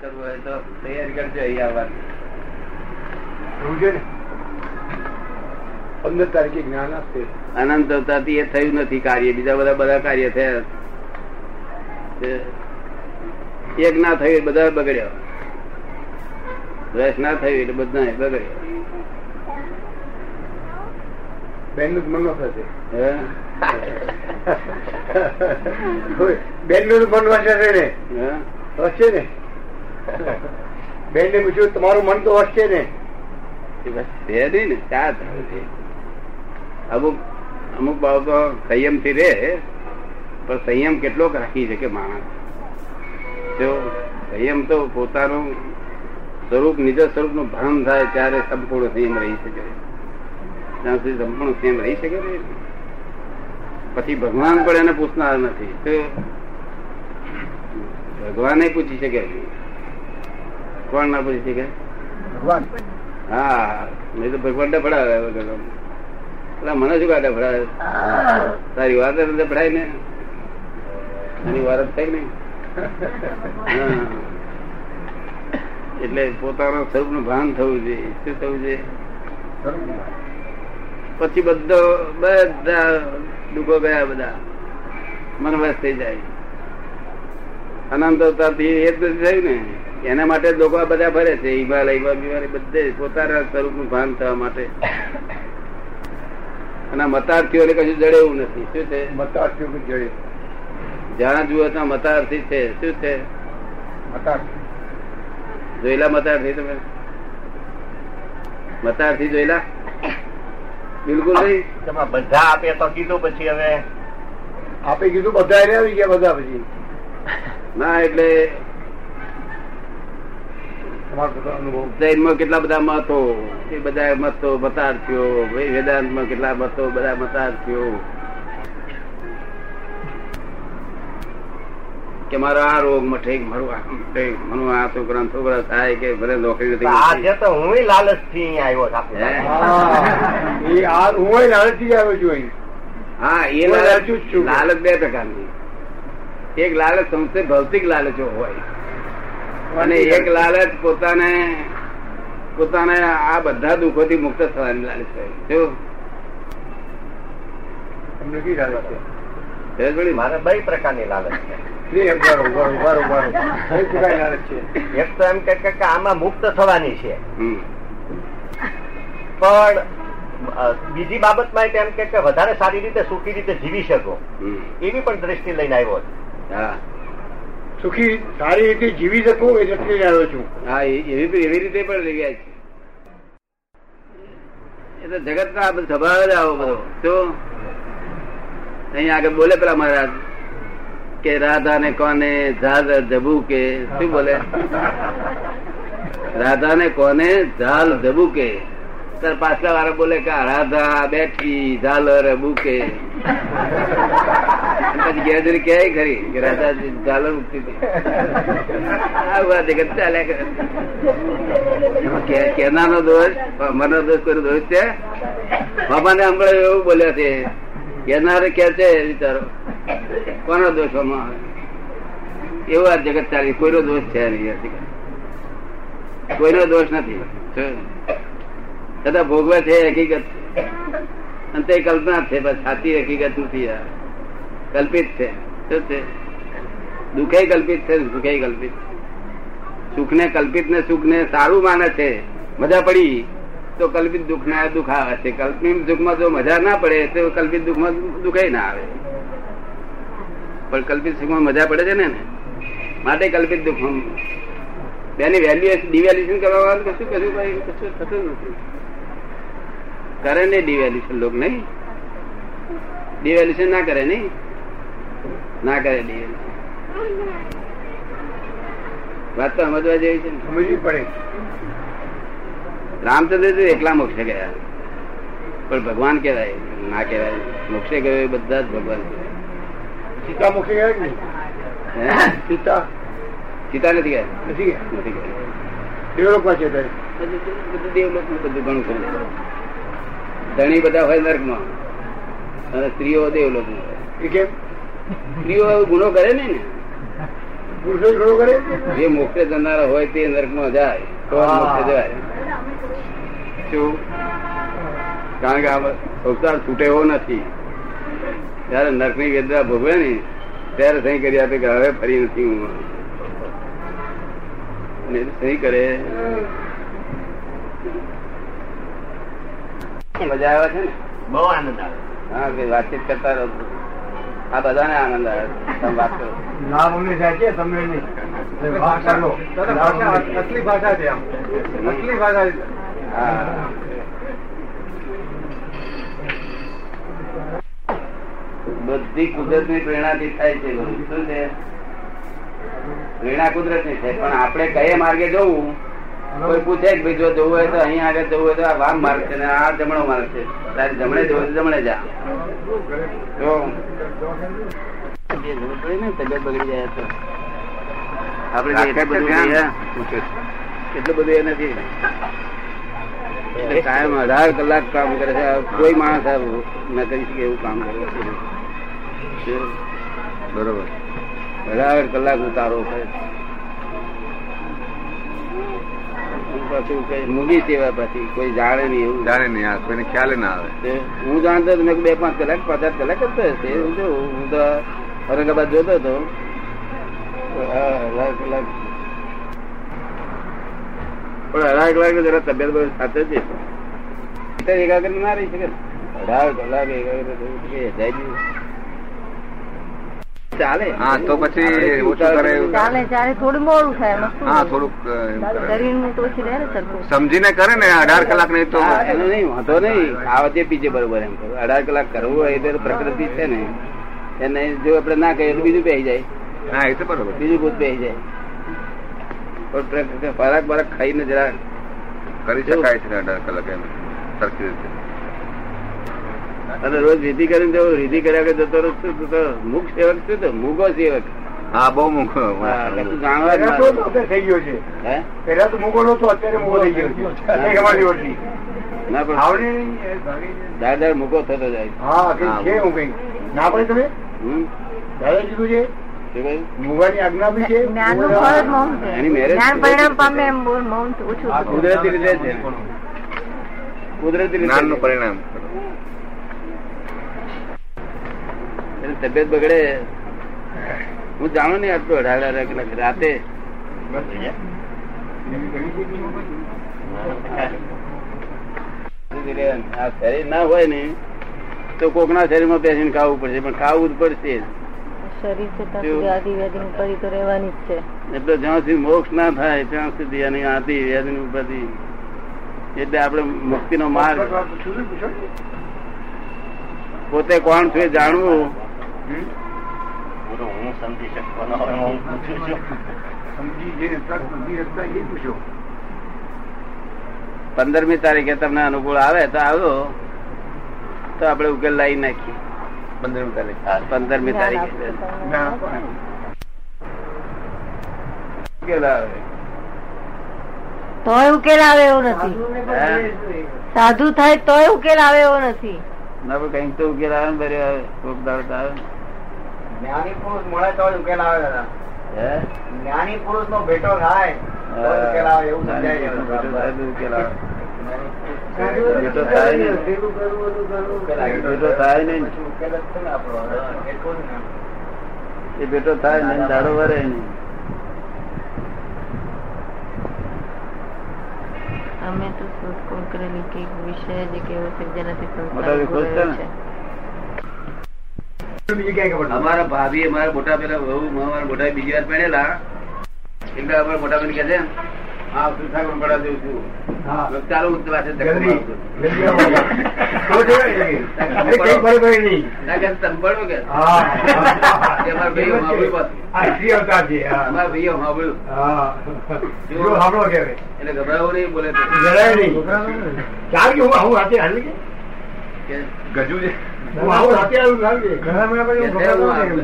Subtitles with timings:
[0.00, 2.00] કરવું હોય તો તૈયારી કરજો અહીં આવવાની.
[6.02, 7.22] પંદર તારીખે જ્ઞાન આપશે.
[7.56, 9.32] અનંત અવતારથી એ થયું નથી કાર્ય.
[9.32, 10.50] બીજા બધા બધા કાર્ય થયા.
[13.78, 15.06] એક ના થયું એટલે બધા બગડ્યા.
[16.94, 18.40] રસ ના થયું એટલે બધા બગડ્યા.
[21.76, 22.64] બેનનું મન થશે.
[22.96, 23.14] હે?
[26.66, 27.90] બેનનું મન છે ને?
[28.78, 29.26] હશે ને?
[31.12, 32.86] બેન ને પૂછ્યું, તમારું મન તો હશે ને?
[34.28, 35.14] છે નહીં ને, ચાર
[36.92, 37.14] અમુક
[37.78, 39.58] અમુક બાબતો સંયમથી રે
[40.46, 42.22] પણ સંયમ કેટલોક રાખી શકે માણસ.
[43.58, 43.90] જો
[44.30, 45.52] સંયમ તો પોતાનું
[46.48, 49.60] સ્વરૂપ, નિજ સ્વરૂપનું ભ્રમ થાય, ત્યારે સંપૂર્ણ સંયમ રહી શકે.
[50.82, 52.18] ત્યાં સુધી સંપૂર્ણ સંયમ રહી શકે
[53.94, 55.74] પછી ભગવાન પણ એને પૂછનાર નથી.
[55.84, 56.22] તો
[58.26, 59.20] ભગવાને પૂછી શકે.
[59.20, 59.65] નહીં.
[60.90, 61.64] કોણ ના પૂછી શકે
[62.34, 62.62] ભગવાન?
[63.30, 63.86] હા
[64.18, 64.78] નહીં તો ભગવાન ને.
[66.60, 67.66] પેલા મને શું કાઢે ડફડાવે
[68.76, 69.18] તારી વાત જ
[69.72, 69.82] ને.
[71.46, 72.20] એની વાત થઈ ને.
[76.02, 78.10] એટલે પોતાના સ્વરૂપનું ભાન થવું જોઈએ.
[78.24, 78.78] શું થવું જોઈએ?
[81.18, 81.80] પછી બધો
[82.20, 82.98] બધા
[83.54, 84.34] દુઃખો ગયા બધા.
[85.40, 86.16] મનવસ થઈ જાય.
[87.92, 89.56] અનંત અવતારથી એ જ થયું ને.
[90.04, 94.64] એના માટે લોકો બધા ફરે છે હિમાલય બીમારી બધે પોતાના સ્વરૂપનું ભાન થવા માટે.
[96.92, 98.62] અને મતાર્થીઓને કશું જડે એવું નથી.
[98.64, 99.14] શું છે?
[99.14, 100.08] મતાર્થીઓ કે
[101.18, 102.72] જય જુઓ ત્યાં મતાર્થી છે.
[102.72, 103.22] શું છે?
[104.14, 104.60] મતાર્થી.
[105.82, 106.74] જોયેલા મતાર્થી તમે?
[108.84, 109.60] મતાર્થી જોયેલા?
[111.06, 111.84] બિલકુલ નહીં?
[111.86, 113.82] તમે બધા આપે તો કીધું પછી હવે.
[114.84, 116.64] આપે કીધું બધા આવી ગયા બધા પછી.
[117.78, 118.50] ના એટલે
[121.16, 121.88] તમારો બધો અનુભવ.
[122.00, 123.50] જૈનમાં કેટલા બધા મતો?
[123.72, 127.98] એ બધા મતો મતાર્થીઓ વેદાંતમાં કેટલા મતો બધા મતાર્થીઓ
[132.30, 133.74] કે મારો આ રોગ મઠે મારું
[134.74, 139.32] આ છોકરા છોકરા થાય કે ભલે નોકરી નથી આજે તો હું લાલચથી આવ્યો હે?
[141.48, 142.50] લાલચથી આવ્યો છું અહીં.
[143.20, 144.44] હા એ લાલચ લાલચું જ છું.
[144.44, 145.48] લાલચ બે પ્રકારની.
[146.56, 148.75] એક લાલચ સંસ્થે ભૌતિક લાલચો હોય.
[149.76, 151.30] અને એક લાલચ પોતાને
[152.56, 155.26] પોતાને આ બધા દુઃખોથી મુક્ત થવાની લાલચ છે?
[160.12, 161.32] મારે બે પ્રકારની લાલચ
[164.96, 166.94] એક તો એમ કે આમાં મુક્ત થવાની
[169.38, 169.78] પણ
[170.94, 174.18] બીજી બાબતમાં એમ કે કે વધારે સારી રીતે સુખી રીતે જીવી શકો.
[174.82, 176.14] એવી પણ દ્રષ્ટિ લઈને આવ્યો છું.
[177.86, 180.44] સુખી સારી રીતે જીવી શકું એ દ્રષ્ટિએ આવ્યો છું.
[180.68, 182.46] હા એવી એવી રીતે પણ રહ્યા છે.
[185.04, 186.76] એ તો જગત ના સ્વભાવ જ આવો બધો.
[187.02, 187.14] તો
[188.94, 190.10] અહીંયા આગળ બોલે પેલા મહારાજ
[191.22, 194.34] કે રાધા ને કોને ઝાલ જબુ કે શું બોલે?
[196.36, 198.48] રાધા ને કોને ઝાલ જબુ કે
[199.20, 202.78] ત્યારે પાછલા વાળા બોલે કે રાધા બેઠી, ઝાલર બુકે
[205.04, 206.16] પછી ગેરજરી કહે ખરી?
[206.32, 206.72] કે રાધા
[207.06, 207.76] ઝાલર હતી.
[209.34, 210.44] આવું જગત ચાલ્યા કરે.
[212.62, 213.32] એમાં દોષ
[213.72, 214.84] મનો દોષ કોઈ દોષ છે?
[215.88, 217.30] બાબાને હમણાં એવું બોલ્યા છે.
[218.06, 219.42] કેનારે કે છે વિચારો.
[220.46, 221.26] કોનો દોષ આમાં?
[222.68, 223.52] એવું આ જગત ચાલી.
[223.52, 224.56] કોઈનો દોષ છે નહીં
[226.38, 227.20] કોઈનો દોષ નથી?
[229.06, 230.22] છતાં ભોગવે છે હકીકત.
[231.54, 233.76] અને તે કલ્પના છે બસ સાચી હકીકત નથી આ
[234.72, 235.28] કલ્પિત છે.
[235.68, 236.00] શું છે?
[237.14, 238.70] દુઃખે કલ્પિત છે, સુખે કલ્પિત.
[239.96, 242.20] સુખ ને કલ્પિત ને સુખ ને સારું માને છે,
[242.58, 243.24] મજા પડી,
[243.78, 245.30] તો કલ્પિત દુઃખ ને દુઃખ આવે છે.
[245.30, 248.82] કલ્પિત દુઃખમાં જો મજા ના પડે, તો કલ્પિત દુઃખમાં દુઃખ ના આવે.
[250.70, 252.10] પણ કલ્પિત સુખમાં મજા પડે છે ને
[253.04, 253.76] માટે કલ્પિત દુઃખ
[255.18, 258.54] બેની વેલ્યુએશન ડિવેલ્યુશન કરવા કશું કશું કશું થતું નથી.
[260.26, 261.60] કરે ને ડિવેલ્યુશન લોક નહીં?
[263.22, 264.30] ડિવેલ્યુશન ના કરે નહીં?
[265.64, 266.46] ના કરે ડિવેલ્યુશન
[269.38, 271.04] વાત તો સમજવા જેવી છે સમજવી પડે.
[273.04, 274.48] રામચંદ્રજી એકલા મોક્ષે ગયા.
[275.68, 276.52] પણ ભગવાન કહેવાય
[276.90, 277.32] ના કહેવાય.
[277.70, 278.98] મોક્ષે ગયો એ બધા જ ભગવાન
[280.26, 281.14] સીતા મોક્ષે ગયા કે નહીં?
[282.48, 282.80] સીતા?
[283.72, 284.24] સીતા નથી ગયા?
[284.50, 284.98] નથી ગયા.
[284.98, 285.22] નથી ગયા.
[286.16, 286.88] દેવલોકમાં છે ત્યારે
[287.72, 289.65] બધું દેવલોક બધું ઘણું છે.
[290.56, 291.58] ધણી બધા હોય નર્કમાં.
[292.72, 293.96] અને સ્ત્રીઓ દેવલોકમાં
[295.40, 296.60] સ્ત્રીઓ ગુનો કરે નહીં ને.
[297.84, 298.54] પુરુષો ગુનો કરે?
[298.96, 300.98] જે મોક્ષે જનારા હોય તે નરકમાં જાય.
[301.30, 302.08] તો મોક્ષે જાય?
[303.70, 303.98] શું?
[305.40, 307.42] કારણ કે આ સંસાર છૂટે એવો નથી.
[308.70, 310.18] જયારે નરકની વેદના ભોગવે ને
[310.76, 312.68] ત્યારે સહી કરી આપે કે હવે ફરી નથી હું.
[315.40, 316.04] સહી કરે.
[320.24, 320.92] મજા આવે છે ને?
[321.30, 321.96] બહુ આનંદ આવે.
[322.34, 323.48] હા કે વાતચીત કરતા રહો.
[324.52, 325.46] આ બધાને આનંદ આવે
[325.80, 326.28] તમે વાત કરો.
[326.70, 328.02] ના થાય છે તમને નહીં.
[328.78, 329.38] ભાષા લો
[330.36, 331.18] અસલી ભાષા છે આમ.
[331.88, 332.44] અસલી ભાષા
[333.16, 333.68] હા.
[338.86, 340.76] બધી કુદરતની પ્રેરણાથી થાય છે.
[341.08, 341.48] શું છે?
[343.20, 345.95] પ્રેરણા કુદરતની છે પણ આપણે કયા માર્ગે જવું?
[346.44, 348.96] કોઈ પૂછે કે ભાઈ જો જવું હોય તો અહીં આગળ જવું હોય તો આ વામ
[349.04, 350.42] માર્ગ છે ને આ જમણો માર્ગ છે.
[350.76, 352.00] તારે જમણે જવું તો જમણે જા.
[356.00, 357.02] ને તબિયત બગડી જાય તો
[358.54, 358.90] આપણે જે
[360.96, 361.74] એટલું બધું એ નથી.
[363.86, 365.46] કાયમ અઢાર કલાક કામ કરે છે.
[365.78, 366.26] કોઈ માણસ
[366.94, 367.92] ન કરી શકે એવું કામ કરે
[369.44, 369.56] છે.
[370.54, 370.86] બરોબર.
[371.70, 373.18] અઢાર કલાક ઉતારો કરે છે.
[376.70, 379.24] પાછું કઈ મૂંગી સેવા પછી કોઈ જાણે નહીં એવું.
[379.28, 380.70] જાણે નહીં આ કોઈને ખ્યાલ ના આવે.
[381.26, 383.70] હું જાણતો હતો બે પાંચ કલાક પચાસ કલાક કરતો હશે.
[383.74, 384.60] હું જો હું તો
[385.30, 386.14] ઔરંગાબાદ જોતો હતો.
[387.72, 388.66] હા, અઢાર કલાક
[391.52, 393.20] પણ અઢાર કલાક જરા તબિયત બહુ સાથે
[394.66, 395.68] છે એકાગ્ર ના રહી શકે
[396.20, 397.34] અઢાર કલાક એકાગ્ર
[397.70, 398.55] કે જાય.
[400.60, 400.86] ચાલે.
[401.02, 404.94] હા તો પછી ઓછું કરે ચાલે ચાલે થોડું મોડું થાય હા થોડુંક
[407.10, 408.80] સમજીને કરે ને અઢાર કલાક નહીં તો
[409.12, 410.16] એનો નહીં વાંધો નહીં.
[410.36, 411.50] આવજે પીજે બરોબર એમ કહું.
[411.64, 413.60] અઢાર કલાક કરવું હોય એટલે પ્રકૃતિ છે ને
[414.46, 416.24] એને જો આપણે ના કહીએ તો બીજું બેસી જાય.
[416.72, 417.32] હા એ તો બરોબર.
[417.40, 418.18] બીજું ભૂત બેસી જાય.
[419.72, 421.48] પણ ફરાક બરાક ખાઈને જરા
[422.46, 423.82] કરી શકાય છે અઢાર કલાક એમ
[424.40, 424.88] સરખી રીતે.
[426.66, 430.52] અને રોજ વિધિ કરીને જવું વિધિ કર્યા જતો રોજ શું તો મુખ સેવક શું તો
[430.52, 431.22] મૂગો સેવક.
[431.72, 432.40] હા બહુ મૂકો.
[433.20, 434.74] જાણવા તો થઈ ગયો છે.
[435.04, 435.22] હે?
[435.44, 438.36] પહેલા તો મૂકો નતો અત્યારે મૂકો થઈ ગયો છે.
[439.10, 439.86] ના પણ
[440.80, 441.90] દાડ મૂકો થતો જાય.
[442.00, 442.34] હા
[442.64, 443.12] છે હું કઈ?
[443.54, 444.04] ના પડે તમે
[444.42, 444.64] હમ?
[445.20, 445.86] દાદા કીધું છે
[446.34, 446.48] છે?
[447.68, 447.86] છે.
[451.18, 451.64] તો.
[451.64, 452.56] કુદરતી રીતે છે.
[454.20, 455.38] કુદરતી રીતે જ્ઞાનનું પરિણામ
[459.04, 459.80] એની તબિયત બગડે.
[461.40, 462.98] હું જાણું નહીં આટલું અઢાર અઢાર કલાક.
[462.98, 463.40] રાતે.
[469.98, 471.02] આ શરીર ના હોય ને
[471.98, 474.54] તો કોકના શરીરમાં બેસીને ખાવું પડશે પણ ખાવું જ પડશે.
[475.42, 475.84] શરીર છે
[476.28, 477.98] આદિ વ્યાધિ પડી તો રહેવાની જ છે.
[478.36, 481.82] એટલે જ્યાં સુધી મોક્ષ ના થાય ત્યાં સુધી એની આદિ વ્યાધિ ઉપાધિ.
[483.02, 484.40] એટલે આપણે મુક્તિનો માર્ગ.
[487.30, 488.85] પોતે કોણ છે જાણવું.
[489.28, 492.80] હું હું સમજી શકવાનો હવે હું પૂછું છું.
[493.56, 495.54] સમજી જે રસ્તા સમજી રસ્તા એ પૂછો.
[497.76, 499.90] પંદરમી તારીખે તમને અનુકૂળ આવે તો આવો
[501.40, 502.56] તો આપણે ઉકેલ લાવી નાખીએ.
[503.22, 503.80] પંદરમી તારીખ.
[504.10, 505.08] પંદરમી તારીખે.
[508.82, 509.38] ઉકેલ આવે.
[511.24, 512.54] તોય ઉકેલ આવે એવો નથી.
[513.98, 515.98] સાધુ થાય તોય ઉકેલ આવે એવો નથી.
[516.46, 519.02] ના પણ કંઈક તો ઉકેલ આવે ને બરે આવે કોક દાડો આવે ને.
[519.98, 521.84] જ્ઞાની પુરુષ મળે તો જ ઉકેલ આવે દાદા
[522.94, 524.54] જ્ઞાની પુરુષ નો ભેટો થાય
[525.22, 526.30] ઉકેલ આવે એવું સમજાય
[529.16, 529.74] બેટો થાય.
[529.74, 529.90] ને.
[529.96, 530.24] બેટો
[532.24, 532.36] ને.
[535.76, 537.20] એ બેટો ને દાડો વરે
[542.26, 546.44] અમે તો શોધખોળ કરેલી કે એક વિષય જ કેવો છે કે જેનાથી મોટા સંસાર છે
[546.44, 546.56] ને?
[546.56, 546.84] છે બીજી ક્યાંય ખબર નથી.
[549.52, 552.68] અમારા ભાભી અમારા મોટા પેલા બહુ અમારા મોટા બીજી વાર પહેરેલા
[553.70, 554.78] એટલે અમારા મોટા બેન કે છે
[555.54, 556.78] હા ઠાકોર પડા દઉં છું.
[557.68, 558.78] ચાલો હું.
[571.00, 571.88] એટલે ગભરાવું નહીં બોલે.
[572.56, 572.72] નહીં.
[573.70, 574.84] કે હું હાલી
[577.16, 578.28] ગજુ છે હું આવું રાતે આવું ચાલ કે?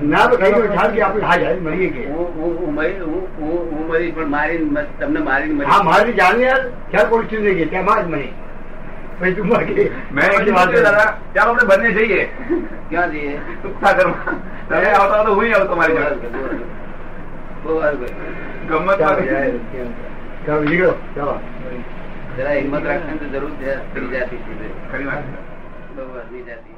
[0.05, 2.99] ના પણ કઈ ગયું ચાલ કે આપણે હાજ હાજ મળીએ કે હું હું હું મરી
[3.01, 7.09] હું હું હું મરી પણ મારીને મત- તમને મારીને મરી હા મારી જાણને યાર ખ્યાલ
[7.09, 8.29] કોઈ ચીજ નહીં કે ત્યાં માં જ મને
[9.19, 12.21] પછી તું માં કે મેં કીધું વાત કે દાદા ચાલો આપણે બંને જઈએ
[12.89, 13.35] ક્યાં જઈએ
[13.81, 14.37] સાગરમાં
[14.69, 16.61] તમે આવતા હો તો હું આવતો તમારી જોડે
[17.63, 18.13] બહુ વાર ગયો.
[18.99, 19.23] ચાલો,
[20.45, 21.35] ચાલો, હીરો, ચાલો.
[22.37, 25.39] જરા હિંમત રાખવાની તો જરૂર છે સ્ત્રી જાતિ છે ખરી વાત છે.
[25.97, 26.71] બહુ આદમી જાતિ